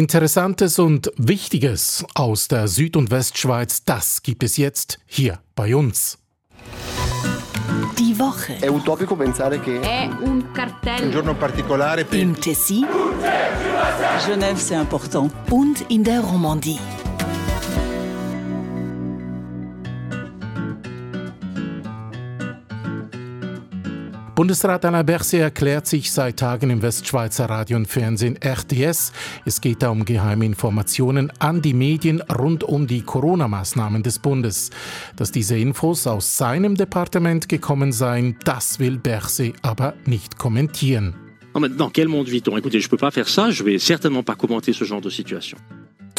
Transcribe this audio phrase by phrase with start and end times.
[0.00, 6.16] Interessantes und Wichtiges aus der Süd- und Westschweiz, das gibt es jetzt hier bei uns.
[7.98, 8.56] Die Woche.
[8.62, 11.04] È utopico pensare che È un cartello.
[11.04, 12.86] Un giorno particolare per Im Tessin
[14.26, 15.30] Genève, c'est important.
[15.50, 16.78] und in der Romandie.
[24.40, 29.12] Bundesrat Alain Berset erklärt sich seit Tagen im Westschweizer Radio und Fernsehen RTS.
[29.44, 34.70] Es geht da um geheime Informationen an die Medien rund um die Corona-Maßnahmen des Bundes.
[35.14, 41.29] Dass diese Infos aus seinem Departement gekommen seien, das will Berset aber nicht kommentieren.
[41.54, 44.34] Dans quel monde vit-on Écoutez, je ne peux pas faire ça, je vais certainement pas
[44.34, 45.58] commenter ce genre de situation.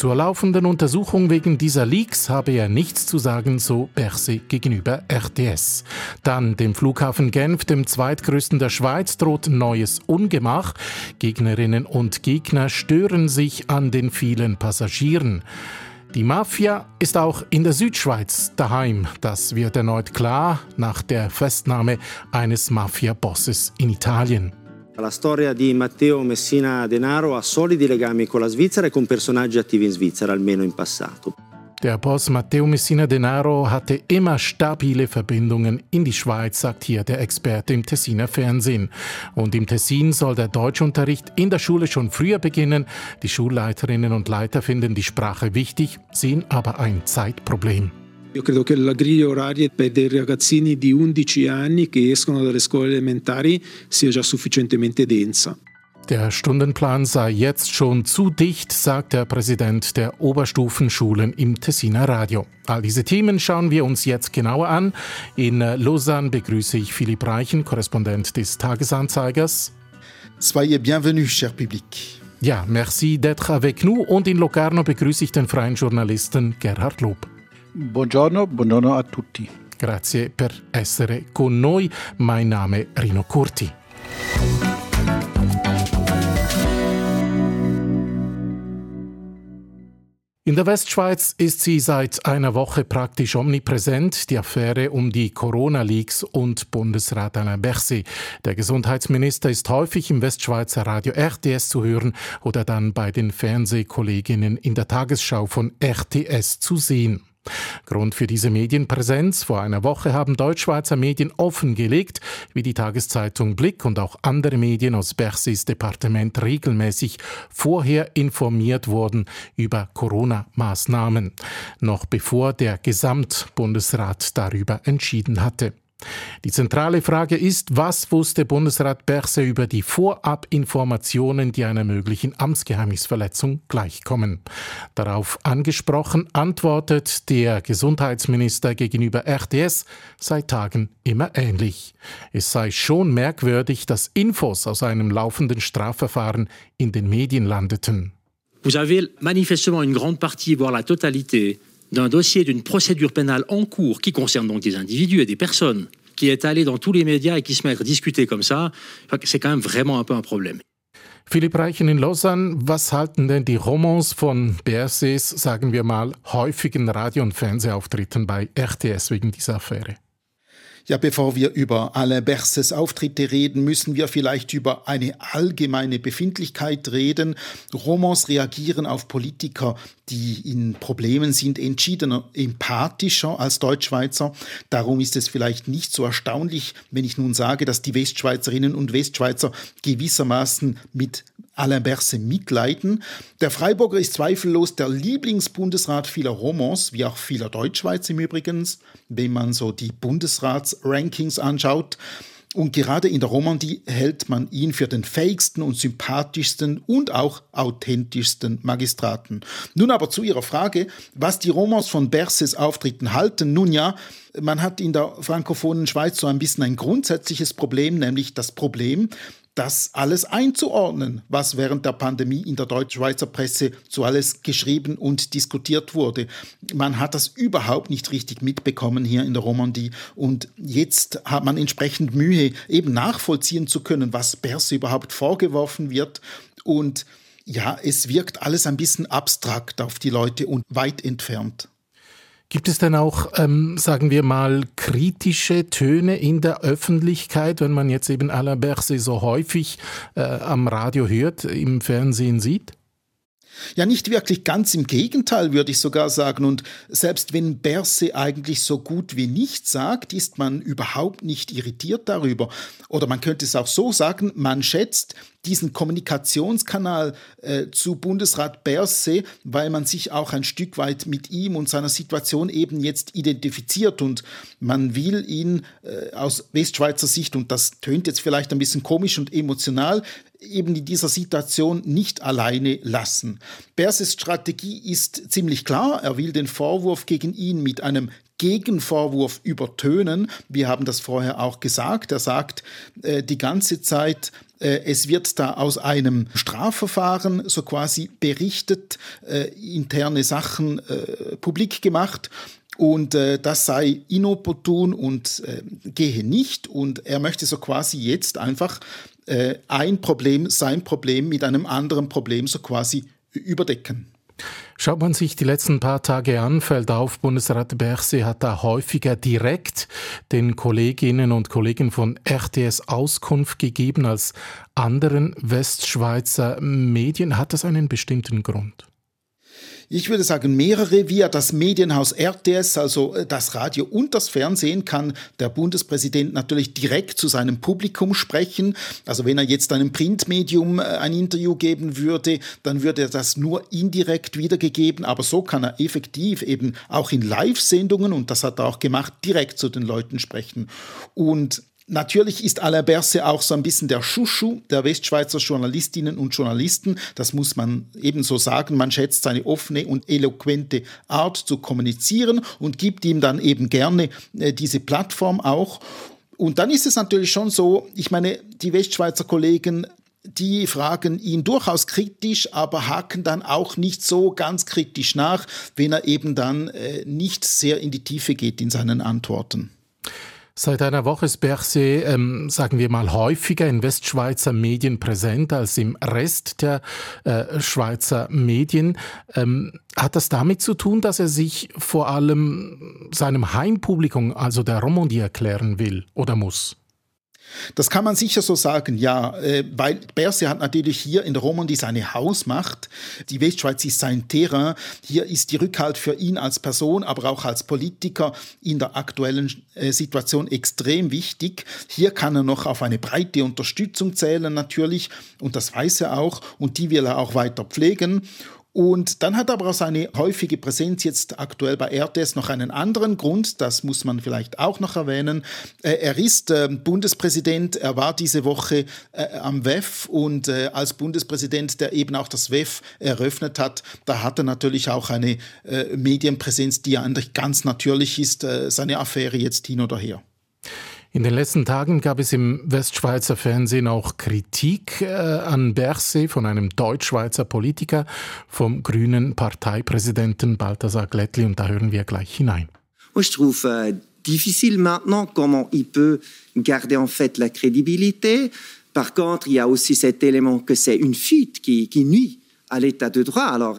[0.02, 5.84] Zur laufenden Untersuchung wegen dieser Leaks habe er nichts zu sagen, so Berset gegenüber RTS.
[6.24, 10.74] Dann dem Flughafen Genf, dem zweitgrößten der Schweiz, droht neues Ungemach.
[11.20, 15.44] Gegnerinnen und Gegner stören sich an den vielen Passagieren.
[16.16, 19.06] Die Mafia ist auch in der Südschweiz daheim.
[19.20, 21.98] Das wird erneut klar nach der Festnahme
[22.32, 24.52] eines Mafia-Bosses in Italien.
[24.96, 29.58] La storia di Matteo Messina Denaro ha solidi legami con la Svizzera e con personaggi
[29.58, 31.34] attivi in Svizzera, almeno in passato.
[31.82, 37.20] Der Boss Matteo Messina Denaro hatte immer stabile Verbindungen in die Schweiz, sagt hier der
[37.20, 38.90] Experte im Tessiner Fernsehen.
[39.34, 42.86] Und im Tessin soll der Deutschunterricht in der Schule schon früher beginnen.
[43.24, 47.90] Die Schulleiterinnen und Leiter finden die Sprache wichtig, sehen aber ein Zeitproblem.
[48.34, 52.60] Io credo che la griglia oraria per dei ragazzini di 11 anni che escono dalle
[52.60, 55.56] scuole elementari sia già sufficientemente densa.
[56.08, 62.46] Der Stundenplan sei jetzt schon zu dicht, sagt der Präsident der Oberstufenschulen im Tessiner Radio.
[62.66, 64.94] All diese Themen schauen wir uns jetzt genauer an.
[65.36, 69.72] In Lausanne begrüße ich Philipp Reichen, Korrespondent des Tagesanzeigers.
[70.38, 71.84] Soyez bienvenus, cher public.
[72.40, 74.04] Ja, merci d'être avec nous.
[74.04, 77.31] Und in Locarno begrüße ich den freien Journalisten Gerhard Lob.
[77.74, 79.48] Buongiorno, buongiorno a tutti.
[79.78, 81.90] Grazie per essere con noi.
[82.16, 83.72] Mein Name Rino Curti.
[90.44, 96.24] In der Westschweiz ist sie seit einer Woche praktisch omnipräsent, die Affäre um die Corona-Leaks
[96.24, 98.06] und Bundesrat Alain Berset.
[98.44, 104.58] Der Gesundheitsminister ist häufig im Westschweizer Radio RTS zu hören oder dann bei den Fernsehkolleginnen
[104.58, 107.22] in der Tagesschau von RTS zu sehen.
[107.86, 112.20] Grund für diese Medienpräsenz vor einer Woche haben Deutschschweizer Medien offengelegt,
[112.54, 117.18] wie die Tageszeitung Blick und auch andere Medien aus Bersis Departement regelmäßig
[117.50, 119.26] vorher informiert wurden
[119.56, 121.32] über Corona-Maßnahmen,
[121.80, 125.72] noch bevor der Gesamtbundesrat darüber entschieden hatte.
[126.44, 133.62] Die zentrale Frage ist, was wusste Bundesrat Berse über die Vorabinformationen, die einer möglichen Amtsgeheimnisverletzung
[133.68, 134.40] gleichkommen?
[134.94, 139.84] Darauf angesprochen antwortet der Gesundheitsminister gegenüber RTS
[140.18, 141.94] seit Tagen immer ähnlich.
[142.32, 148.12] Es sei schon merkwürdig, dass Infos aus einem laufenden Strafverfahren in den Medien landeten.
[148.64, 151.58] Vous avez manifestement une grande partie, voire la totalité,
[151.92, 155.86] d'un dossier d'une procédure pénale en cours qui concerne donc des individus et des personnes
[156.16, 158.72] qui est allé dans tous les médias et qui se met à discuter comme ça,
[159.24, 160.60] c'est quand même vraiment un peu un problème.
[161.30, 166.88] Philipp Reichen in Lausanne, was halten denn die Romans von Berses, sagen wir mal, häufigen
[166.90, 169.96] Radio- und Fernsehauftritten bei RTS wegen dieser Affäre?
[170.86, 176.90] Ja, bevor wir über Alain Berses Auftritte reden, müssen wir vielleicht über eine allgemeine Befindlichkeit
[176.90, 177.36] reden.
[177.72, 179.76] Romans reagieren auf Politiker,
[180.08, 184.32] die in Problemen sind, entschiedener empathischer als Deutschschweizer.
[184.70, 188.92] Darum ist es vielleicht nicht so erstaunlich, wenn ich nun sage, dass die Westschweizerinnen und
[188.92, 191.24] Westschweizer gewissermaßen mit
[191.62, 193.04] Alain Berset mitleiden.
[193.40, 198.68] Der Freiburger ist zweifellos der Lieblingsbundesrat vieler Romans, wie auch vieler Deutschschweizer im Übrigen,
[199.08, 201.98] wenn man so die Bundesratsrankings anschaut.
[202.54, 207.42] Und gerade in der Romandie hält man ihn für den fähigsten und sympathischsten und auch
[207.52, 209.40] authentischsten Magistraten.
[209.74, 213.54] Nun aber zu Ihrer Frage, was die Romans von Berses Auftritten halten.
[213.54, 213.94] Nun ja,
[214.38, 219.08] man hat in der frankophonen Schweiz so ein bisschen ein grundsätzliches Problem, nämlich das Problem,
[219.54, 225.34] das alles einzuordnen, was während der Pandemie in der Deutsch-Schweizer Presse zu alles geschrieben und
[225.34, 226.26] diskutiert wurde.
[226.72, 231.58] Man hat das überhaupt nicht richtig mitbekommen hier in der Romandie und jetzt hat man
[231.58, 236.22] entsprechend Mühe, eben nachvollziehen zu können, was Berse überhaupt vorgeworfen wird
[236.64, 237.04] und
[237.44, 241.68] ja, es wirkt alles ein bisschen abstrakt auf die Leute und weit entfernt.
[242.52, 247.88] Gibt es denn auch, ähm, sagen wir mal, kritische Töne in der Öffentlichkeit, wenn man
[247.88, 249.78] jetzt eben Alain Berset so häufig
[250.16, 252.72] äh, am Radio hört, im Fernsehen sieht?
[253.76, 256.44] Ja, nicht wirklich ganz im Gegenteil, würde ich sogar sagen.
[256.44, 262.08] Und selbst wenn Berse eigentlich so gut wie nichts sagt, ist man überhaupt nicht irritiert
[262.08, 262.48] darüber.
[262.88, 265.14] Oder man könnte es auch so sagen, man schätzt
[265.44, 271.56] diesen Kommunikationskanal äh, zu Bundesrat Berse, weil man sich auch ein Stück weit mit ihm
[271.56, 274.22] und seiner Situation eben jetzt identifiziert und
[274.60, 279.18] man will ihn äh, aus Westschweizer Sicht, und das tönt jetzt vielleicht ein bisschen komisch
[279.18, 280.02] und emotional,
[280.42, 283.40] eben in dieser Situation nicht alleine lassen.
[283.76, 286.02] Berses Strategie ist ziemlich klar.
[286.02, 290.30] Er will den Vorwurf gegen ihn mit einem Gegenvorwurf übertönen.
[290.48, 292.10] Wir haben das vorher auch gesagt.
[292.10, 292.64] Er sagt
[293.02, 299.48] äh, die ganze Zeit, äh, es wird da aus einem Strafverfahren so quasi berichtet, äh,
[299.54, 302.30] interne Sachen äh, publik gemacht
[302.78, 306.68] und äh, das sei inopportun und äh, gehe nicht.
[306.68, 308.80] Und er möchte so quasi jetzt einfach
[309.26, 314.06] äh, ein Problem, sein Problem mit einem anderen Problem so quasi überdecken.
[314.76, 319.14] Schaut man sich die letzten paar Tage an, fällt auf, Bundesrat Berse hat da häufiger
[319.14, 319.86] direkt
[320.32, 324.32] den Kolleginnen und Kollegen von RTS Auskunft gegeben als
[324.74, 327.36] anderen Westschweizer Medien.
[327.36, 328.86] Hat das einen bestimmten Grund?
[329.92, 331.10] Ich würde sagen, mehrere.
[331.10, 336.72] Via das Medienhaus RTS, also äh, das Radio und das Fernsehen, kann der Bundespräsident natürlich
[336.72, 338.74] direkt zu seinem Publikum sprechen.
[339.04, 343.36] Also wenn er jetzt einem Printmedium äh, ein Interview geben würde, dann würde er das
[343.36, 345.04] nur indirekt wiedergegeben.
[345.04, 349.12] Aber so kann er effektiv eben auch in Live-Sendungen, und das hat er auch gemacht,
[349.26, 350.70] direkt zu den Leuten sprechen.
[351.14, 356.34] Und Natürlich ist Alain Berset auch so ein bisschen der Schuschu der Westschweizer Journalistinnen und
[356.34, 356.96] Journalisten.
[357.14, 358.76] Das muss man ebenso sagen.
[358.76, 364.10] Man schätzt seine offene und eloquente Art zu kommunizieren und gibt ihm dann eben gerne
[364.38, 365.80] äh, diese Plattform auch.
[366.36, 369.86] Und dann ist es natürlich schon so, ich meine, die Westschweizer Kollegen
[370.24, 375.92] die fragen ihn durchaus kritisch, aber haken dann auch nicht so ganz kritisch nach, wenn
[375.92, 379.70] er eben dann äh, nicht sehr in die Tiefe geht in seinen Antworten.
[380.54, 385.78] Seit einer Woche ist Berset, ähm, sagen wir mal, häufiger in Westschweizer Medien präsent als
[385.78, 386.82] im Rest der
[387.24, 388.98] äh, Schweizer Medien.
[389.34, 394.80] Ähm, hat das damit zu tun, dass er sich vor allem seinem Heimpublikum, also der
[394.80, 396.81] Romandie, erklären will oder muss?
[397.74, 401.42] Das kann man sicher so sagen, ja, äh, weil Berse hat natürlich hier in der
[401.42, 402.88] Romandie seine Hausmacht.
[403.30, 404.74] Die Westschweiz ist sein Terrain.
[405.04, 408.32] Hier ist die Rückhalt für ihn als Person, aber auch als Politiker
[408.62, 411.64] in der aktuellen äh, Situation extrem wichtig.
[411.88, 415.10] Hier kann er noch auf eine breite Unterstützung zählen natürlich
[415.40, 418.22] und das weiß er auch und die will er auch weiter pflegen.
[418.74, 423.18] Und dann hat aber auch seine häufige Präsenz jetzt aktuell bei RTS noch einen anderen
[423.18, 425.44] Grund, das muss man vielleicht auch noch erwähnen.
[425.82, 431.80] Äh, er ist äh, Bundespräsident, er war diese Woche äh, am WEF und als Bundespräsident,
[431.80, 435.38] der eben auch das WEF eröffnet hat, da hat er natürlich auch eine
[435.94, 440.22] Medienpräsenz, die eigentlich ganz natürlich ist, seine Affäre jetzt hin oder her.
[441.14, 446.46] In den letzten Tagen gab es im Westschweizer Fernsehen auch Kritik äh, an Berset von
[446.46, 448.06] einem Deutschschweizer Politiker,
[448.48, 451.44] vom grünen Parteipräsidenten Balthasar Glättli.
[451.44, 452.70] Und da hören wir gleich hinein.
[453.14, 453.92] Ich trouve euh,
[454.26, 456.18] difficile maintenant comment il peut
[456.56, 458.50] garder en fait la crédibilité.
[458.94, 462.40] Par contre, il y a aussi cet élément que c'est une fuite qui, qui nuit
[462.70, 463.52] à l'état de droit.
[463.52, 463.76] Alors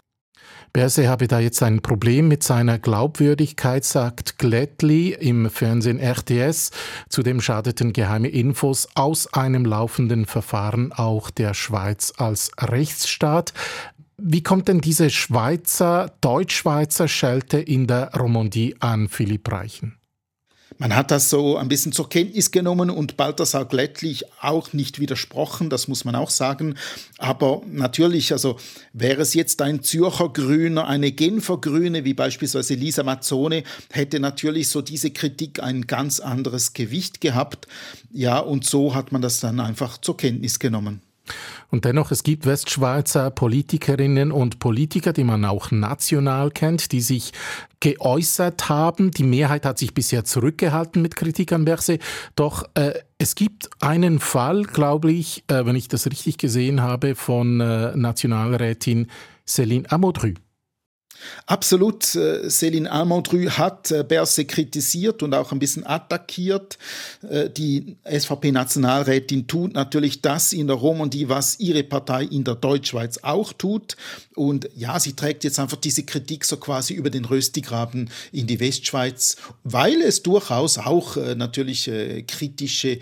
[0.74, 6.72] Berse habe da jetzt ein Problem mit seiner Glaubwürdigkeit, sagt Glättli im Fernsehen RTS.
[7.08, 13.54] Zudem schadeten geheime Infos aus einem laufenden Verfahren auch der Schweiz als Rechtsstaat.
[14.16, 19.96] Wie kommt denn diese Schweizer, Deutschschweizer Schelte in der Romandie an, Philipp Reichen?
[20.78, 25.70] Man hat das so ein bisschen zur Kenntnis genommen und Balthasar Glättlich auch nicht widersprochen,
[25.70, 26.74] das muss man auch sagen.
[27.18, 28.56] Aber natürlich, also
[28.92, 33.62] wäre es jetzt ein Zürcher Grüner, eine Genfer Grüne, wie beispielsweise Lisa Mazzone,
[33.92, 37.68] hätte natürlich so diese Kritik ein ganz anderes Gewicht gehabt.
[38.10, 41.00] Ja, und so hat man das dann einfach zur Kenntnis genommen.
[41.70, 47.32] Und dennoch, es gibt Westschweizer Politikerinnen und Politiker, die man auch national kennt, die sich
[47.80, 49.10] geäußert haben.
[49.10, 51.98] Die Mehrheit hat sich bisher zurückgehalten mit Kritik an Berse.
[52.36, 57.14] Doch äh, es gibt einen Fall, glaube ich, äh, wenn ich das richtig gesehen habe,
[57.14, 59.08] von äh, Nationalrätin
[59.46, 60.34] Céline Amodru.
[61.46, 62.14] Absolut.
[62.14, 66.78] Äh, Céline Almondru hat äh, Berse kritisiert und auch ein bisschen attackiert.
[67.28, 73.18] Äh, die SVP-Nationalrätin tut natürlich das in der Romandie, was ihre Partei in der Deutschschweiz
[73.22, 73.96] auch tut.
[74.34, 78.58] Und ja, sie trägt jetzt einfach diese Kritik so quasi über den Röstigraben in die
[78.60, 81.90] Westschweiz, weil es durchaus auch natürlich
[82.26, 82.98] kritische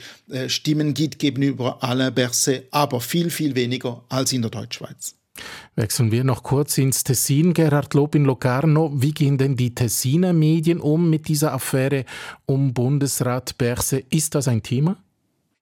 [0.49, 5.14] Stimmen gibt gegenüber Alain Berset, aber viel, viel weniger als in der Deutschschweiz.
[5.75, 7.55] Wechseln wir noch kurz ins Tessin.
[7.55, 8.93] Gerhard Lob in Locarno.
[8.95, 12.05] Wie gehen denn die Tessiner Medien um mit dieser Affäre
[12.47, 14.03] um Bundesrat Berse?
[14.11, 14.99] Ist das ein Thema?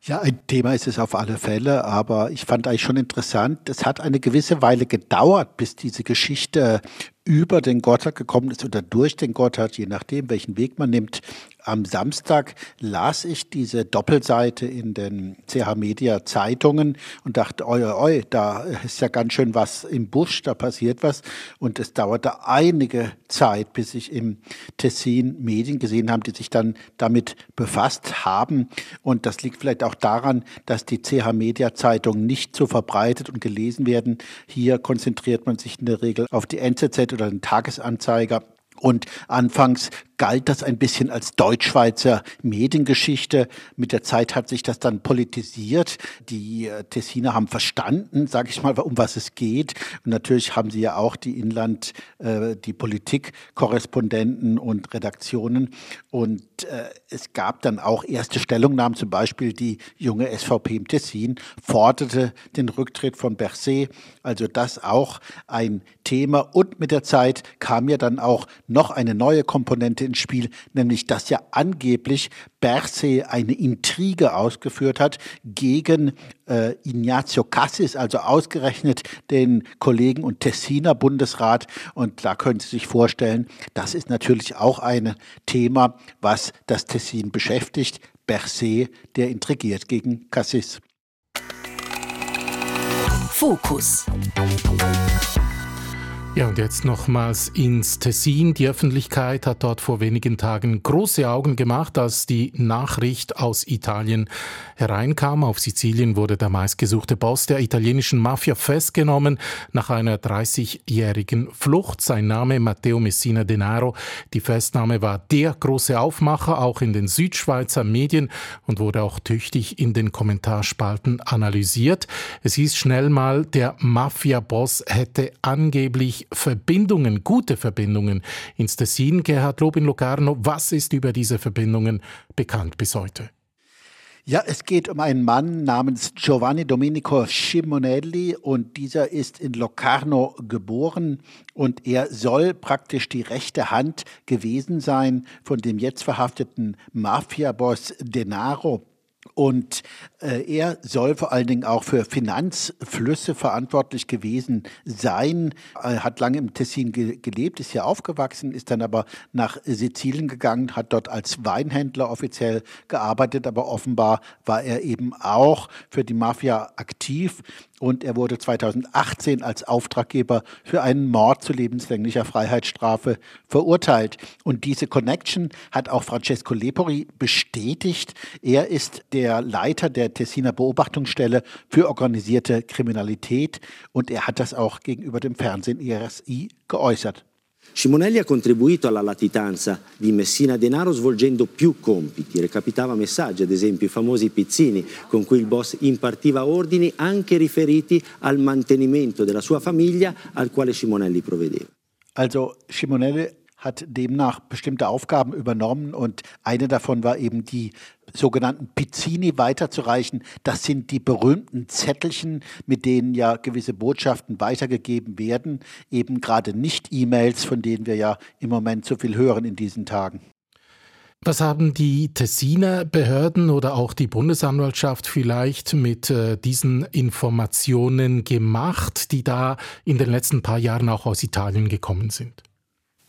[0.02, 3.84] Ja, ein Thema ist es auf alle Fälle, aber ich fand eigentlich schon interessant, es
[3.84, 6.80] hat eine gewisse Weile gedauert, bis diese Geschichte
[7.26, 11.20] über den Gotthard gekommen ist oder durch den Gotthard, je nachdem, welchen Weg man nimmt,
[11.64, 18.22] am Samstag las ich diese Doppelseite in den CH Media Zeitungen und dachte, oi, oi,
[18.28, 21.22] da ist ja ganz schön was im Busch, da passiert was.
[21.58, 24.38] Und es dauerte einige Zeit, bis ich im
[24.76, 28.68] Tessin Medien gesehen habe, die sich dann damit befasst haben.
[29.02, 33.40] Und das liegt vielleicht auch daran, dass die CH Media Zeitungen nicht so verbreitet und
[33.40, 34.18] gelesen werden.
[34.46, 38.42] Hier konzentriert man sich in der Regel auf die NZZ oder den Tagesanzeiger.
[38.80, 39.90] Und anfangs
[40.20, 43.48] galt das ein bisschen als Deutschschweizer Mediengeschichte.
[43.76, 45.96] Mit der Zeit hat sich das dann politisiert.
[46.28, 49.72] Die äh, Tessiner haben verstanden, sage ich mal, um was es geht.
[50.04, 55.70] Und natürlich haben sie ja auch die Inland, äh, die Politikkorrespondenten und Redaktionen.
[56.10, 61.36] Und äh, es gab dann auch erste Stellungnahmen, zum Beispiel die junge SVP im Tessin
[61.62, 63.88] forderte den Rücktritt von Berset.
[64.22, 66.40] Also das auch ein Thema.
[66.40, 71.06] Und mit der Zeit kam ja dann auch noch eine neue Komponente ins Spiel, nämlich
[71.06, 76.12] dass ja angeblich Berse eine Intrige ausgeführt hat gegen
[76.46, 81.66] äh, Ignazio Cassis, also ausgerechnet den Kollegen und Tessiner Bundesrat.
[81.94, 85.14] Und da können Sie sich vorstellen, das ist natürlich auch ein
[85.46, 88.00] Thema, was das Tessin beschäftigt.
[88.26, 90.80] Berset, der intrigiert gegen Cassis.
[93.30, 94.04] Fokus.
[96.40, 98.54] Ja, und jetzt nochmals ins Tessin.
[98.54, 104.26] Die Öffentlichkeit hat dort vor wenigen Tagen große Augen gemacht, als die Nachricht aus Italien
[104.74, 105.44] hereinkam.
[105.44, 109.38] Auf Sizilien wurde der meistgesuchte Boss der italienischen Mafia festgenommen
[109.72, 112.00] nach einer 30-jährigen Flucht.
[112.00, 113.94] Sein Name Matteo Messina Denaro.
[114.32, 118.30] Die Festnahme war der große Aufmacher, auch in den Südschweizer Medien
[118.66, 122.06] und wurde auch tüchtig in den Kommentarspalten analysiert.
[122.42, 128.22] Es hieß schnell mal, der Mafia-Boss hätte angeblich Verbindungen, gute Verbindungen
[128.56, 129.22] ins Tessin.
[129.22, 132.00] Gerhard Lob in Locarno, was ist über diese Verbindungen
[132.36, 133.30] bekannt bis heute?
[134.26, 140.36] Ja, es geht um einen Mann namens Giovanni Domenico Scimonelli und dieser ist in Locarno
[140.46, 141.22] geboren
[141.54, 148.86] und er soll praktisch die rechte Hand gewesen sein von dem jetzt verhafteten Mafiaboss Denaro.
[149.34, 149.82] Und
[150.20, 155.54] äh, er soll vor allen Dingen auch für Finanzflüsse verantwortlich gewesen sein.
[155.74, 160.26] Er hat lange im Tessin ge gelebt, ist hier aufgewachsen, ist dann aber nach Sizilien
[160.26, 166.14] gegangen, hat dort als Weinhändler offiziell gearbeitet, aber offenbar war er eben auch für die
[166.14, 167.42] Mafia aktiv
[167.80, 174.18] und er wurde 2018 als Auftraggeber für einen Mord zu lebenslänglicher Freiheitsstrafe verurteilt.
[174.44, 178.12] Und diese Connection hat auch Francesco Lepori bestätigt.
[178.42, 183.60] Er ist der Leiter der Tessiner Beobachtungsstelle für organisierte Kriminalität
[183.92, 187.24] und er hat das auch gegenüber dem Fernsehen IRSI geäußert.
[187.72, 193.86] Simonelli ha contribuito alla latitanza di Messina Denaro svolgendo più compiti, recapitava messaggi, ad esempio
[193.86, 199.60] i famosi pizzini con cui il boss impartiva ordini anche riferiti al mantenimento della sua
[199.60, 201.68] famiglia al quale Simonelli provvedeva.
[202.14, 203.28] Also Simonelli
[203.60, 207.70] hat demnach bestimmte Aufgaben übernommen und eine davon war eben die
[208.12, 210.24] sogenannten Pizzini weiterzureichen.
[210.42, 216.88] Das sind die berühmten Zettelchen, mit denen ja gewisse Botschaften weitergegeben werden, eben gerade nicht
[216.90, 220.20] E-Mails, von denen wir ja im Moment so viel hören in diesen Tagen.
[221.22, 229.12] Was haben die Tessiner Behörden oder auch die Bundesanwaltschaft vielleicht mit äh, diesen Informationen gemacht,
[229.12, 232.42] die da in den letzten paar Jahren auch aus Italien gekommen sind?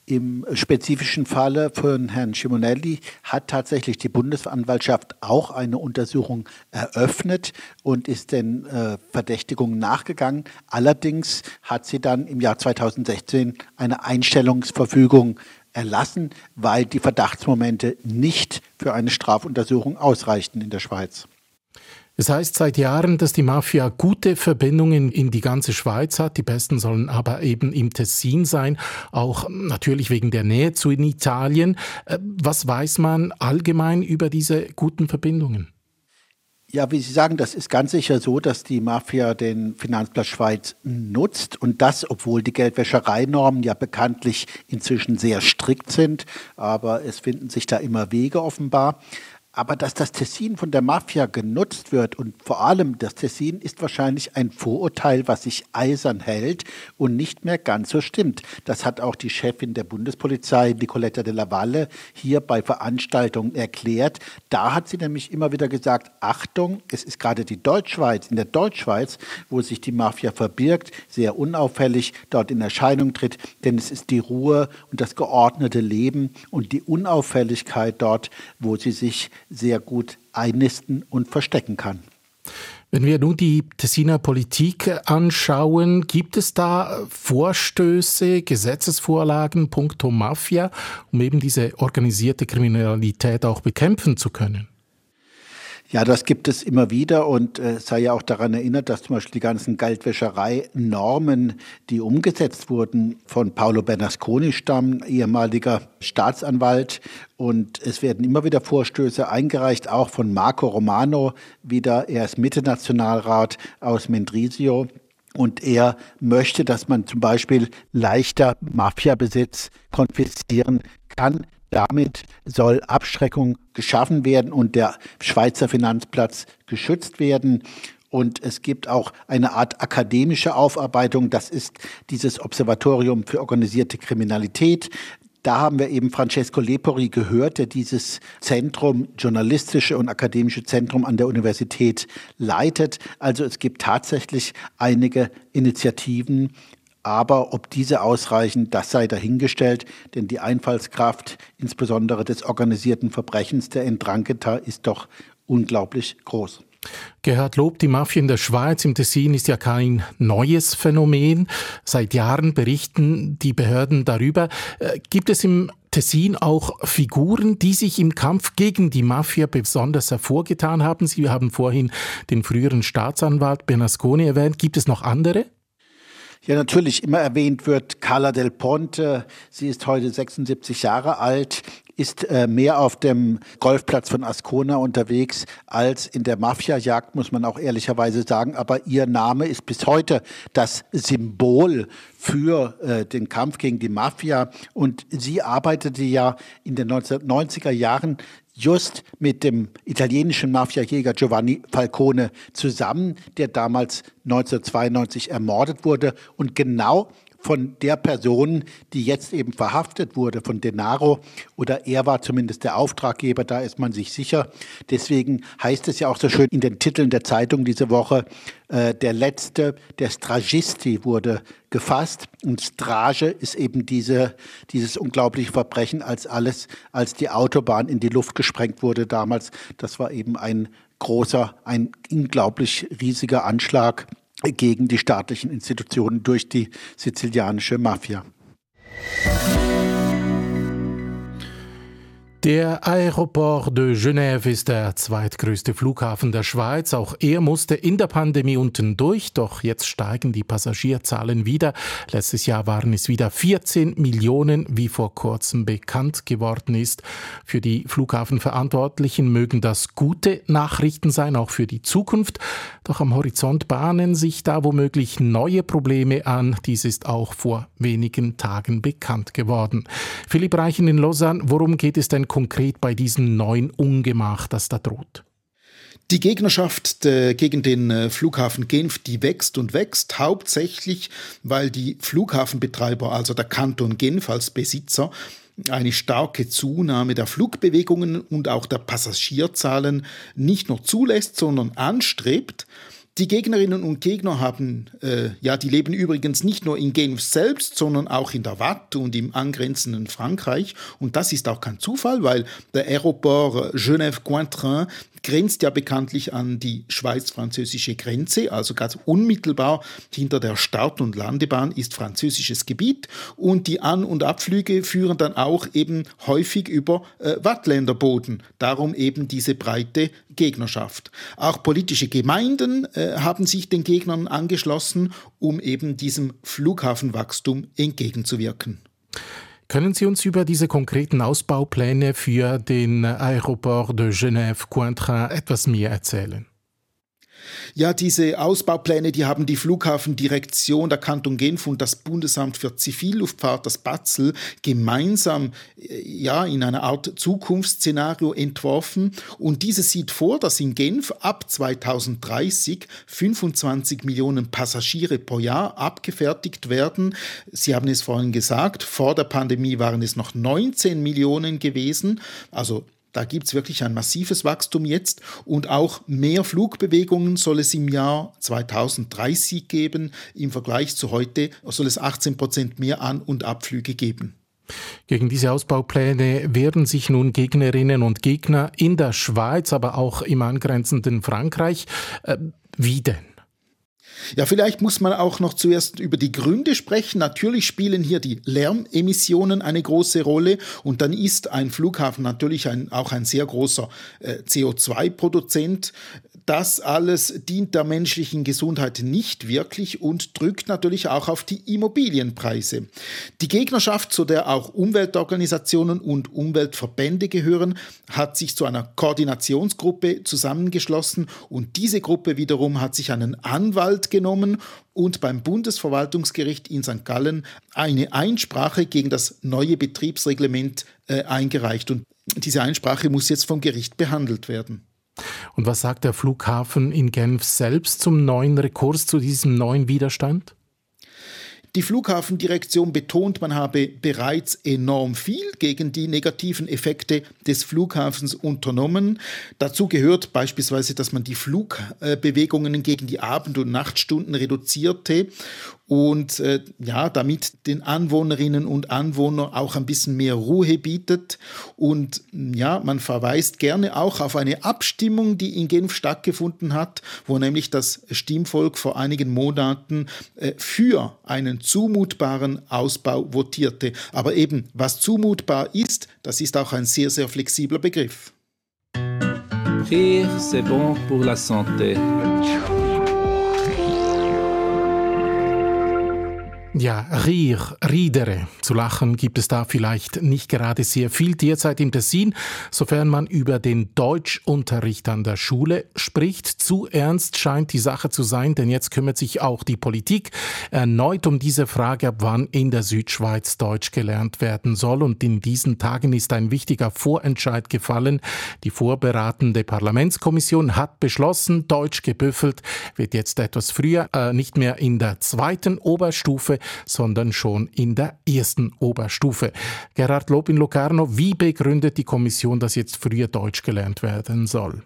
[0.05, 7.53] Im spezifischen Falle von Herrn Schimonelli hat tatsächlich die Bundesanwaltschaft auch eine Untersuchung eröffnet
[7.83, 10.45] und ist den äh, Verdächtigungen nachgegangen.
[10.67, 15.39] Allerdings hat sie dann im Jahr 2016 eine Einstellungsverfügung
[15.73, 21.27] erlassen, weil die Verdachtsmomente nicht für eine Strafuntersuchung ausreichten in der Schweiz.
[22.21, 26.37] Es heißt seit Jahren, dass die Mafia gute Verbindungen in die ganze Schweiz hat.
[26.37, 28.77] Die besten sollen aber eben im Tessin sein,
[29.11, 31.77] auch natürlich wegen der Nähe zu Italien.
[32.05, 35.73] Äh, was weiß man allgemein über diese guten Verbindungen?
[36.69, 40.75] Ja, wie Sie sagen, das ist ganz sicher so, dass die Mafia den Finanzplatz Schweiz
[40.83, 47.49] nutzt und das, obwohl die Geldwäschereinormen ja bekanntlich inzwischen sehr strikt sind, aber es finden
[47.49, 48.99] sich da immer Wege offenbar.
[49.53, 53.81] Aber dass das Tessin von der Mafia genutzt wird und vor allem das Tessin ist
[53.81, 56.63] wahrscheinlich ein Vorurteil, was sich eisern hält
[56.97, 58.43] und nicht mehr ganz so stimmt.
[58.63, 64.19] Das hat auch die Chefin der Bundespolizei, Nicoletta de la Valle, hier bei Veranstaltungen erklärt.
[64.47, 68.45] Da hat sie nämlich immer wieder gesagt, Achtung, es ist gerade die Deutschschweiz, in der
[68.45, 69.17] Deutschschweiz,
[69.49, 74.19] wo sich die Mafia verbirgt, sehr unauffällig dort in Erscheinung tritt, denn es ist die
[74.19, 81.05] Ruhe und das geordnete Leben und die Unauffälligkeit dort, wo sie sich sehr gut einnisten
[81.09, 81.99] und verstecken kann.
[82.89, 90.71] Wenn wir nun die Tessiner Politik anschauen, gibt es da Vorstöße, Gesetzesvorlagen puncto Mafia,
[91.13, 94.67] um eben diese organisierte Kriminalität auch bekämpfen zu können?
[95.91, 99.17] Ja, das gibt es immer wieder und äh, sei ja auch daran erinnert, dass zum
[99.17, 107.01] Beispiel die ganzen Geldwäscherei-Normen, die umgesetzt wurden, von Paolo Bernasconi stammen, ehemaliger Staatsanwalt.
[107.35, 113.57] Und es werden immer wieder Vorstöße eingereicht, auch von Marco Romano, wieder, er ist Mitte-Nationalrat
[113.81, 114.87] aus Mendrisio.
[115.35, 120.83] Und er möchte, dass man zum Beispiel leichter Mafiabesitz konfiszieren
[121.17, 121.45] kann.
[121.71, 127.63] Damit soll Abschreckung geschaffen werden und der Schweizer Finanzplatz geschützt werden.
[128.09, 131.29] Und es gibt auch eine Art akademische Aufarbeitung.
[131.29, 134.89] Das ist dieses Observatorium für organisierte Kriminalität.
[135.43, 141.17] Da haben wir eben Francesco Lepori gehört, der dieses Zentrum, journalistische und akademische Zentrum an
[141.17, 142.99] der Universität leitet.
[143.17, 146.51] Also es gibt tatsächlich einige Initiativen,
[147.03, 153.85] aber ob diese ausreichen, das sei dahingestellt, denn die Einfallskraft, insbesondere des organisierten Verbrechens der
[153.85, 155.07] Entranketer, ist doch
[155.47, 156.61] unglaublich groß.
[157.21, 161.47] Gerhard Lob, die Mafia in der Schweiz im Tessin ist ja kein neues Phänomen.
[161.85, 164.49] Seit Jahren berichten die Behörden darüber.
[164.79, 170.09] Äh, gibt es im Tessin auch Figuren, die sich im Kampf gegen die Mafia besonders
[170.09, 171.05] hervorgetan haben?
[171.05, 171.91] Sie haben vorhin
[172.31, 174.57] den früheren Staatsanwalt Bernasconi erwähnt.
[174.57, 175.45] Gibt es noch andere?
[176.47, 179.27] Ja, natürlich immer erwähnt wird Carla Del Ponte.
[179.51, 181.61] Sie ist heute 76 Jahre alt,
[181.97, 187.45] ist äh, mehr auf dem Golfplatz von Ascona unterwegs als in der Mafia-Jagd, muss man
[187.45, 188.55] auch ehrlicherweise sagen.
[188.55, 191.87] Aber ihr Name ist bis heute das Symbol
[192.17, 194.49] für äh, den Kampf gegen die Mafia.
[194.73, 198.17] Und sie arbeitete ja in den 1990er Jahren
[198.53, 206.13] just mit dem italienischen Mafiajäger Giovanni Falcone zusammen, der damals 1992 ermordet wurde.
[206.35, 207.09] Und genau
[207.41, 211.19] von der Person, die jetzt eben verhaftet wurde, von Denaro,
[211.55, 214.49] oder er war zumindest der Auftraggeber, da ist man sich sicher.
[214.89, 218.25] Deswegen heißt es ja auch so schön in den Titeln der Zeitung diese Woche,
[218.69, 222.27] äh, der letzte, der Stragisti wurde gefasst.
[222.43, 224.35] Und Strage ist eben diese,
[224.71, 229.51] dieses unglaubliche Verbrechen, als alles, als die Autobahn in die Luft gesprengt wurde damals.
[229.77, 234.07] Das war eben ein großer, ein unglaublich riesiger Anschlag
[234.41, 238.25] gegen die staatlichen Institutionen durch die sizilianische Mafia.
[242.43, 246.91] Der Aéroport de Genève ist der zweitgrößte Flughafen der Schweiz.
[246.91, 251.73] Auch er musste in der Pandemie unten durch, doch jetzt steigen die Passagierzahlen wieder.
[252.09, 257.03] Letztes Jahr waren es wieder 14 Millionen, wie vor kurzem bekannt geworden ist.
[257.45, 262.39] Für die Flughafenverantwortlichen mögen das gute Nachrichten sein, auch für die Zukunft.
[262.83, 266.55] Doch am Horizont bahnen sich da womöglich neue Probleme an.
[266.65, 269.83] Dies ist auch vor wenigen Tagen bekannt geworden.
[270.27, 274.79] Philipp Reichen in Lausanne, worum geht es denn konkret bei diesem neuen Ungemach, das da
[274.79, 275.25] droht?
[276.11, 281.09] Die Gegnerschaft äh, gegen den äh, Flughafen Genf, die wächst und wächst, hauptsächlich,
[281.43, 285.11] weil die Flughafenbetreiber, also der Kanton Genf als Besitzer,
[285.69, 292.65] eine starke Zunahme der Flugbewegungen und auch der Passagierzahlen nicht nur zulässt, sondern anstrebt.
[293.17, 297.77] Die Gegnerinnen und Gegner haben, äh, ja, die leben übrigens nicht nur in Genf selbst,
[297.77, 300.75] sondern auch in der Watt und im angrenzenden Frankreich.
[300.97, 304.87] Und das ist auch kein Zufall, weil der Aéroport Genève-Cointrin
[305.23, 311.71] grenzt ja bekanntlich an die schweiz-französische Grenze, also ganz unmittelbar hinter der Start- und Landebahn
[311.71, 317.35] ist französisches Gebiet und die An- und Abflüge führen dann auch eben häufig über äh,
[317.41, 318.43] Wattländerboden.
[318.59, 321.11] Darum eben diese breite Gegnerschaft.
[321.37, 328.79] Auch politische Gemeinden äh, haben sich den Gegnern angeschlossen, um eben diesem Flughafenwachstum entgegenzuwirken.
[329.71, 336.45] Können Sie uns über diese konkreten Ausbaupläne für den Aéroport de Genève-Cointrin etwas mehr erzählen?
[337.73, 343.65] Ja, diese Ausbaupläne, die haben die Flughafendirektion der Kanton Genf und das Bundesamt für Zivilluftfahrt,
[343.65, 349.11] das BATZL, gemeinsam äh, ja, in einer Art Zukunftsszenario entworfen.
[349.37, 356.69] Und diese sieht vor, dass in Genf ab 2030 25 Millionen Passagiere pro Jahr abgefertigt
[356.69, 357.15] werden.
[357.51, 362.21] Sie haben es vorhin gesagt, vor der Pandemie waren es noch 19 Millionen gewesen.
[362.51, 367.73] Also da gibt es wirklich ein massives Wachstum jetzt und auch mehr Flugbewegungen soll es
[367.73, 370.11] im Jahr 2030 geben.
[370.33, 374.35] Im Vergleich zu heute soll es 18 Prozent mehr An- und Abflüge geben.
[375.07, 380.41] Gegen diese Ausbaupläne wehren sich nun Gegnerinnen und Gegner in der Schweiz, aber auch im
[380.41, 381.87] angrenzenden Frankreich.
[382.23, 382.37] Äh,
[382.77, 383.30] wie denn?
[384.35, 387.19] Ja, vielleicht muss man auch noch zuerst über die Gründe sprechen.
[387.19, 392.91] Natürlich spielen hier die Lärmemissionen eine große Rolle und dann ist ein Flughafen natürlich ein,
[392.91, 395.93] auch ein sehr großer äh, CO2-Produzent.
[396.45, 402.87] Das alles dient der menschlichen Gesundheit nicht wirklich und drückt natürlich auch auf die Immobilienpreise.
[403.41, 407.77] Die Gegnerschaft, zu der auch Umweltorganisationen und Umweltverbände gehören,
[408.09, 414.57] hat sich zu einer Koordinationsgruppe zusammengeschlossen und diese Gruppe wiederum hat sich einen Anwalt genommen
[414.93, 417.05] und beim Bundesverwaltungsgericht in St.
[417.05, 422.03] Gallen eine Einsprache gegen das neue Betriebsreglement äh, eingereicht und
[422.35, 424.87] diese Einsprache muss jetzt vom Gericht behandelt werden.
[425.55, 430.55] Und was sagt der Flughafen in Genf selbst zum neuen Rekurs, zu diesem neuen Widerstand?
[431.77, 439.21] Die Flughafendirektion betont, man habe bereits enorm viel gegen die negativen Effekte des Flughafens unternommen.
[439.57, 445.27] Dazu gehört beispielsweise, dass man die Flugbewegungen gegen die Abend- und Nachtstunden reduzierte
[445.91, 451.37] und äh, ja, damit den Anwohnerinnen und Anwohnern auch ein bisschen mehr Ruhe bietet.
[451.75, 457.37] Und ja, man verweist gerne auch auf eine Abstimmung, die in Genf stattgefunden hat, wo
[457.37, 460.05] nämlich das Stimmvolk vor einigen Monaten
[460.37, 463.91] äh, für einen zumutbaren Ausbau votierte.
[464.13, 468.31] Aber eben, was zumutbar ist, das ist auch ein sehr, sehr flexibler Begriff.
[469.89, 471.97] Rire, c'est bon pour la santé.
[476.73, 478.47] Ja, Rier, Riedere.
[478.61, 482.33] Zu lachen gibt es da vielleicht nicht gerade sehr viel derzeit im Tessin,
[482.71, 486.47] sofern man über den Deutschunterricht an der Schule spricht.
[486.47, 490.31] Zu ernst scheint die Sache zu sein, denn jetzt kümmert sich auch die Politik
[490.71, 495.03] erneut um diese Frage, ab wann in der Südschweiz Deutsch gelernt werden soll.
[495.03, 498.21] Und in diesen Tagen ist ein wichtiger Vorentscheid gefallen.
[498.63, 502.61] Die vorberatende Parlamentskommission hat beschlossen, Deutsch gebüffelt
[502.95, 508.19] wird jetzt etwas früher, äh, nicht mehr in der zweiten Oberstufe, sondern schon in der
[508.27, 509.51] ersten Oberstufe.
[509.95, 514.83] Gerhard Lob in Locarno, wie begründet die Kommission, dass jetzt früher Deutsch gelernt werden soll?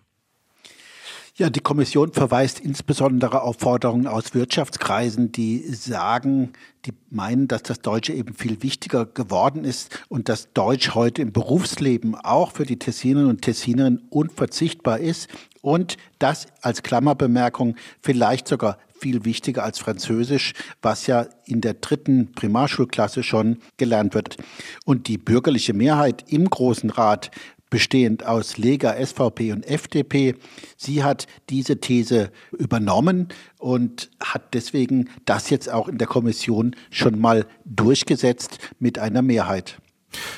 [1.37, 6.53] Ja, die Kommission verweist insbesondere auf Forderungen aus Wirtschaftskreisen, die sagen,
[6.85, 11.33] die meinen, dass das Deutsche eben viel wichtiger geworden ist und dass Deutsch heute im
[11.33, 15.27] Berufsleben auch für die Tessinerinnen und Tessinerinnen unverzichtbar ist
[15.61, 22.31] und das als Klammerbemerkung vielleicht sogar viel wichtiger als Französisch, was ja in der dritten
[22.31, 24.37] Primarschulklasse schon gelernt wird.
[24.85, 27.31] Und die bürgerliche Mehrheit im Großen Rat
[27.69, 30.35] bestehend aus Lega, SVP und FDP.
[30.77, 37.19] Sie hat diese These übernommen und hat deswegen das jetzt auch in der Kommission schon
[37.19, 39.77] mal durchgesetzt mit einer Mehrheit.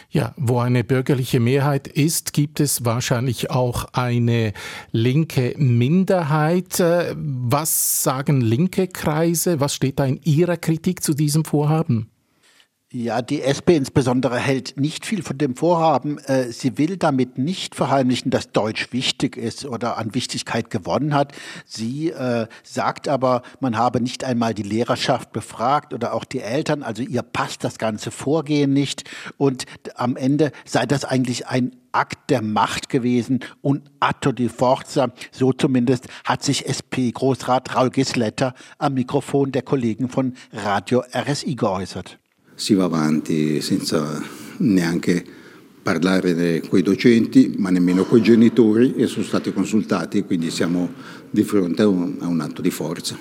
[0.09, 4.53] Ja, wo eine bürgerliche Mehrheit ist, gibt es wahrscheinlich auch eine
[4.91, 6.79] linke Minderheit.
[6.79, 9.59] Äh, was sagen linke Kreise?
[9.59, 12.09] Was steht da in Ihrer Kritik zu diesem Vorhaben?
[12.93, 16.19] Ja, die SP insbesondere hält nicht viel von dem Vorhaben.
[16.19, 21.33] Äh, sie will damit nicht verheimlichen, dass Deutsch wichtig ist oder an Wichtigkeit gewonnen hat.
[21.65, 26.81] Sie äh, sagt aber, man habe nicht einmal die Lehrerschaft befragt oder auch die Eltern.
[26.81, 29.03] Also ihr passt das ganze Vorgehen nicht.
[29.35, 35.11] Und am Ende sei das eigentlich ein Akt der Macht gewesen und atto di forza.
[35.33, 42.17] So zumindest hat sich SP-Großrat Raul Gisletter am Mikrofon der Kollegen von Radio RSI geäußert.
[42.57, 44.19] Si va avanti senza
[44.57, 45.23] neanche
[45.83, 50.91] parlare con i docenti, ma nemmeno con i genitori e sono stati consultati, quindi siamo
[51.29, 53.17] di fronte a un, a un atto di forza.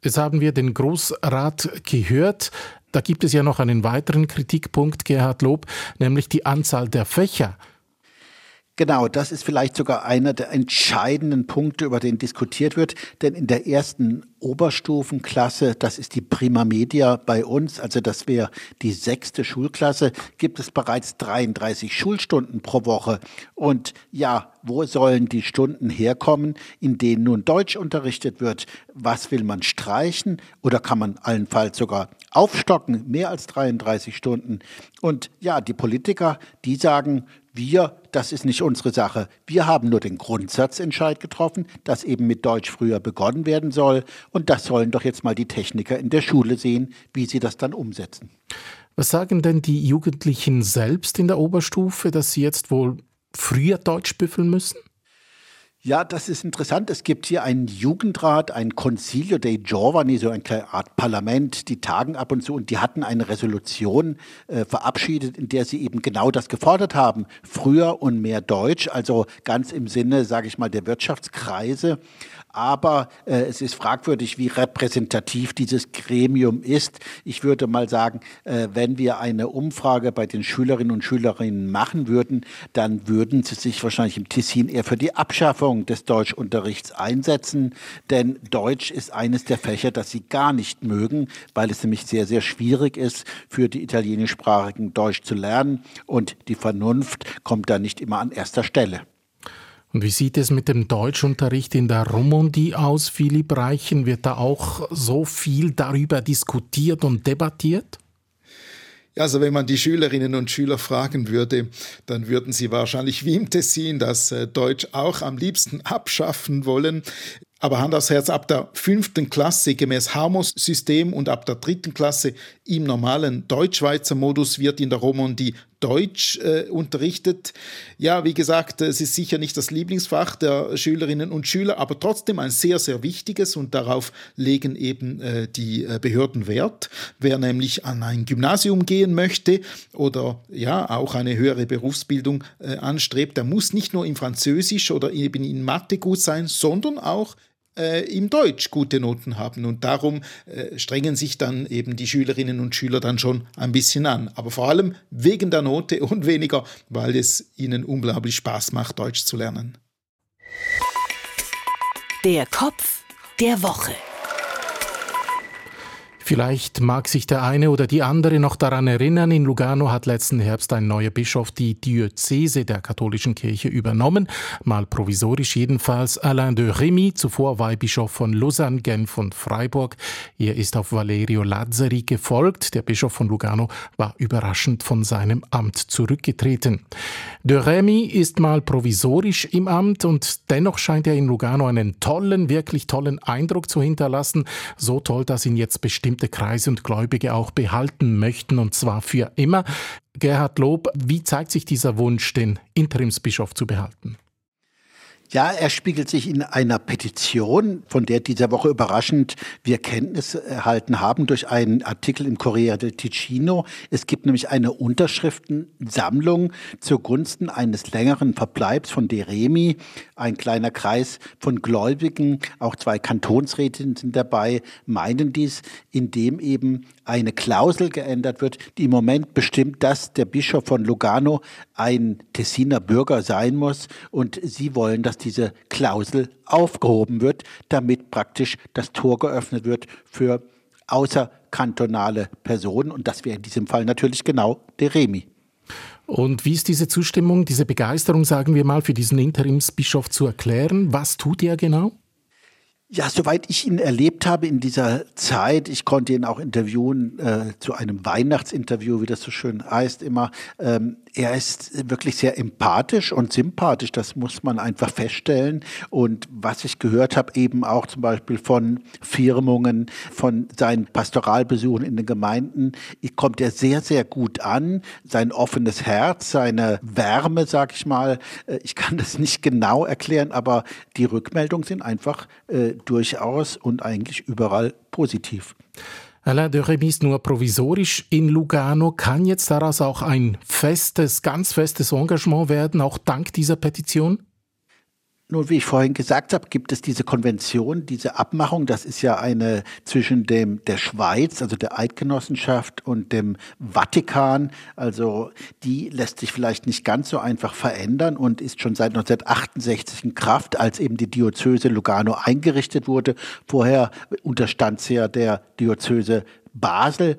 [0.00, 2.50] Jetzt haben wir den Großrat gehört.
[2.92, 5.66] Da gibt es ja noch einen weiteren Kritikpunkt, Gerhard Lob,
[5.98, 7.58] nämlich die Anzahl der Fächer.
[8.78, 12.94] Genau, das ist vielleicht sogar einer der entscheidenden Punkte, über den diskutiert wird.
[13.22, 18.52] Denn in der ersten Oberstufenklasse, das ist die Prima Media bei uns, also das wäre
[18.82, 23.18] die sechste Schulklasse, gibt es bereits 33 Schulstunden pro Woche.
[23.56, 28.66] Und ja, wo sollen die Stunden herkommen, in denen nun Deutsch unterrichtet wird?
[28.94, 34.60] Was will man streichen oder kann man allenfalls sogar aufstocken, mehr als 33 Stunden?
[35.00, 39.28] Und ja, die Politiker, die sagen, wir, das ist nicht unsere Sache.
[39.46, 44.04] Wir haben nur den Grundsatzentscheid getroffen, dass eben mit Deutsch früher begonnen werden soll.
[44.30, 47.56] Und das sollen doch jetzt mal die Techniker in der Schule sehen, wie sie das
[47.56, 48.30] dann umsetzen.
[48.94, 52.98] Was sagen denn die Jugendlichen selbst in der Oberstufe, dass sie jetzt wohl
[53.38, 54.78] früher Deutsch büffeln müssen?
[55.80, 56.90] Ja, das ist interessant.
[56.90, 62.16] Es gibt hier einen Jugendrat, ein Concilio dei Giovani, so eine Art Parlament, die tagen
[62.16, 64.16] ab und zu und die hatten eine Resolution
[64.48, 67.26] äh, verabschiedet, in der sie eben genau das gefordert haben.
[67.44, 72.00] Früher und mehr Deutsch, also ganz im Sinne, sage ich mal, der Wirtschaftskreise
[72.58, 76.98] aber äh, es ist fragwürdig, wie repräsentativ dieses Gremium ist.
[77.24, 82.08] Ich würde mal sagen, äh, wenn wir eine Umfrage bei den Schülerinnen und Schülerinnen machen
[82.08, 87.74] würden, dann würden sie sich wahrscheinlich im Tessin eher für die Abschaffung des Deutschunterrichts einsetzen,
[88.10, 92.26] denn Deutsch ist eines der Fächer, das sie gar nicht mögen, weil es nämlich sehr,
[92.26, 98.00] sehr schwierig ist, für die italienischsprachigen Deutsch zu lernen und die Vernunft kommt da nicht
[98.00, 99.02] immer an erster Stelle.
[99.92, 104.04] Und wie sieht es mit dem Deutschunterricht in der Romandie aus, Philipp Reichen?
[104.04, 107.98] Wird da auch so viel darüber diskutiert und debattiert?
[109.16, 111.68] Also wenn man die Schülerinnen und Schüler fragen würde,
[112.06, 117.02] dann würden sie wahrscheinlich wie im Tessin das äh, Deutsch auch am liebsten abschaffen wollen.
[117.60, 122.34] Aber Hand aufs Herz, ab der fünften Klasse gemäß Harmos-System und ab der dritten Klasse
[122.64, 127.52] im normalen Deutschschweizer Modus wird in der Romandie Deutsch äh, unterrichtet.
[127.98, 132.40] Ja, wie gesagt, es ist sicher nicht das Lieblingsfach der Schülerinnen und Schüler, aber trotzdem
[132.40, 136.90] ein sehr, sehr wichtiges und darauf legen eben äh, die äh, Behörden Wert.
[137.20, 139.60] Wer nämlich an ein Gymnasium gehen möchte
[139.92, 145.12] oder ja auch eine höhere Berufsbildung äh, anstrebt, der muss nicht nur in Französisch oder
[145.12, 147.36] eben in Mathe gut sein, sondern auch
[147.78, 149.64] äh, im Deutsch gute Noten haben.
[149.64, 154.06] Und darum äh, strengen sich dann eben die Schülerinnen und Schüler dann schon ein bisschen
[154.06, 154.30] an.
[154.34, 159.24] Aber vor allem wegen der Note und weniger, weil es ihnen unglaublich Spaß macht, Deutsch
[159.24, 159.78] zu lernen.
[162.24, 163.04] Der Kopf
[163.40, 163.94] der Woche.
[166.28, 170.40] Vielleicht mag sich der eine oder die andere noch daran erinnern, in Lugano hat letzten
[170.40, 174.28] Herbst ein neuer Bischof die Diözese der katholischen Kirche übernommen,
[174.62, 176.18] mal provisorisch jedenfalls.
[176.18, 179.96] Alain de Remy, zuvor Weihbischof von Lausanne, Genf und Freiburg.
[180.38, 182.74] Er ist auf Valerio Lazzari gefolgt.
[182.74, 186.80] Der Bischof von Lugano war überraschend von seinem Amt zurückgetreten.
[187.42, 192.50] De Remy ist mal provisorisch im Amt und dennoch scheint er in Lugano einen tollen,
[192.50, 194.44] wirklich tollen Eindruck zu hinterlassen.
[194.76, 199.02] So toll, dass ihn jetzt bestimmt bestimmte Kreise und Gläubige auch behalten möchten, und zwar
[199.02, 199.64] für immer.
[200.18, 204.16] Gerhard Lob, wie zeigt sich dieser Wunsch, den Interimsbischof zu behalten?
[205.30, 211.00] Ja, er spiegelt sich in einer Petition, von der dieser Woche überraschend wir Kenntnis erhalten
[211.00, 213.66] haben durch einen Artikel im Corriere del Ticino.
[213.90, 219.76] Es gibt nämlich eine Unterschriftensammlung zugunsten eines längeren Verbleibs von De Remi.
[220.16, 225.60] Ein kleiner Kreis von Gläubigen, auch zwei Kantonsräte sind dabei, meinen dies,
[225.90, 231.42] indem eben eine Klausel geändert wird, die im Moment bestimmt, dass der Bischof von Lugano
[231.78, 233.88] ein Tessiner Bürger sein muss.
[234.10, 240.42] Und sie wollen, dass diese Klausel aufgehoben wird, damit praktisch das Tor geöffnet wird für
[240.86, 242.90] außerkantonale Personen.
[242.90, 245.26] Und das wäre in diesem Fall natürlich genau der Remi.
[246.06, 250.92] Und wie ist diese Zustimmung, diese Begeisterung, sagen wir mal, für diesen Interimsbischof zu erklären?
[250.92, 251.92] Was tut er genau?
[252.90, 257.52] Ja, soweit ich ihn erlebt habe in dieser Zeit, ich konnte ihn auch interviewen äh,
[257.58, 260.30] zu einem Weihnachtsinterview, wie das so schön heißt immer.
[260.58, 265.64] Ähm, er ist wirklich sehr empathisch und sympathisch, das muss man einfach feststellen.
[265.90, 271.96] Und was ich gehört habe, eben auch zum Beispiel von Firmungen, von seinen Pastoralbesuchen in
[271.96, 272.72] den Gemeinden,
[273.16, 274.82] kommt er sehr, sehr gut an.
[275.04, 280.30] Sein offenes Herz, seine Wärme, sag ich mal, äh, ich kann das nicht genau erklären,
[280.30, 280.62] aber
[280.96, 285.56] die Rückmeldungen sind einfach äh, durchaus und eigentlich überall positiv.
[286.28, 288.92] Alain de Remy ist nur provisorisch in Lugano.
[288.92, 294.18] Kann jetzt daraus auch ein festes, ganz festes Engagement werden, auch dank dieser Petition?
[295.30, 298.64] Nun, wie ich vorhin gesagt habe, gibt es diese Konvention, diese Abmachung.
[298.64, 304.50] Das ist ja eine zwischen dem der Schweiz, also der Eidgenossenschaft und dem Vatikan.
[304.74, 305.30] Also
[305.64, 310.14] die lässt sich vielleicht nicht ganz so einfach verändern und ist schon seit 1968 in
[310.14, 313.14] Kraft, als eben die Diözese Lugano eingerichtet wurde.
[313.46, 313.90] Vorher
[314.22, 317.18] unterstand sie ja der Diözese Basel.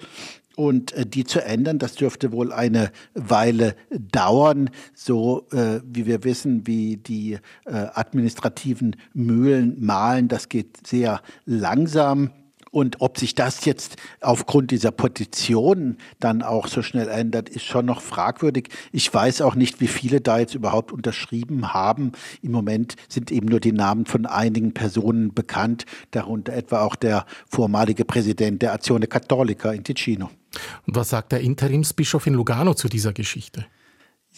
[0.60, 6.26] Und äh, die zu ändern, das dürfte wohl eine Weile dauern, so äh, wie wir
[6.26, 10.28] wissen, wie die äh, administrativen Mühlen malen.
[10.28, 12.32] Das geht sehr langsam.
[12.72, 17.86] Und ob sich das jetzt aufgrund dieser Petition dann auch so schnell ändert, ist schon
[17.86, 18.70] noch fragwürdig.
[18.92, 22.12] Ich weiß auch nicht, wie viele da jetzt überhaupt unterschrieben haben.
[22.42, 27.26] Im Moment sind eben nur die Namen von einigen Personen bekannt, darunter etwa auch der
[27.48, 30.30] vormalige Präsident der Azione Cattolica in Ticino.
[30.86, 33.66] Und was sagt der Interimsbischof in Lugano zu dieser Geschichte?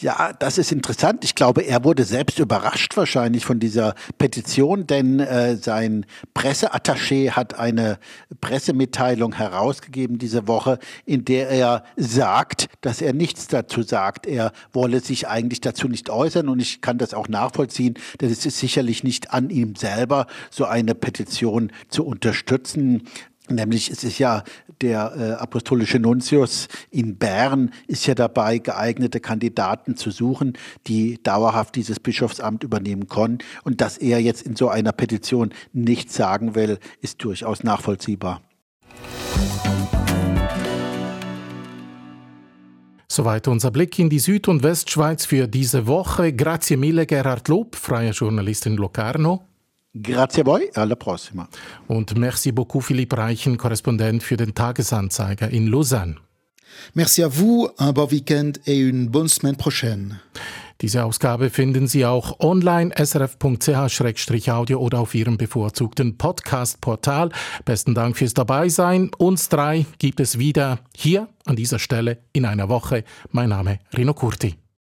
[0.01, 1.23] Ja, das ist interessant.
[1.23, 7.59] Ich glaube, er wurde selbst überrascht wahrscheinlich von dieser Petition, denn äh, sein Presseattaché hat
[7.59, 7.99] eine
[8.41, 14.25] Pressemitteilung herausgegeben diese Woche, in der er sagt, dass er nichts dazu sagt.
[14.25, 18.43] Er wolle sich eigentlich dazu nicht äußern und ich kann das auch nachvollziehen, denn es
[18.43, 23.07] ist sicherlich nicht an ihm selber, so eine Petition zu unterstützen.
[23.49, 24.43] Nämlich es ist ja
[24.81, 31.75] der äh, apostolische Nuntius in Bern ist ja dabei, geeignete Kandidaten zu suchen, die dauerhaft
[31.75, 33.39] dieses Bischofsamt übernehmen können.
[33.63, 38.41] Und dass er jetzt in so einer Petition nichts sagen will, ist durchaus nachvollziehbar.
[43.07, 46.31] Soweit unser Blick in die Süd- und Westschweiz für diese Woche.
[46.31, 49.50] Grazie mille, Gerhard Lob, freier Journalist in Locarno.
[49.93, 51.47] Grazie a voi, alla prossima.
[51.87, 56.15] Und merci beaucoup Philipp Reichen, Korrespondent für den Tagesanzeiger in Lausanne.
[56.93, 60.21] Merci à vous, un bon week-end et une bonne semaine prochaine.
[60.81, 67.29] Diese Ausgabe finden Sie auch online srf.ch-audio oder auf Ihrem bevorzugten Podcast-Portal.
[67.65, 69.11] Besten Dank fürs Dabeisein.
[69.17, 73.03] Uns drei gibt es wieder hier an dieser Stelle in einer Woche.
[73.29, 74.61] Mein Name Rino Curti.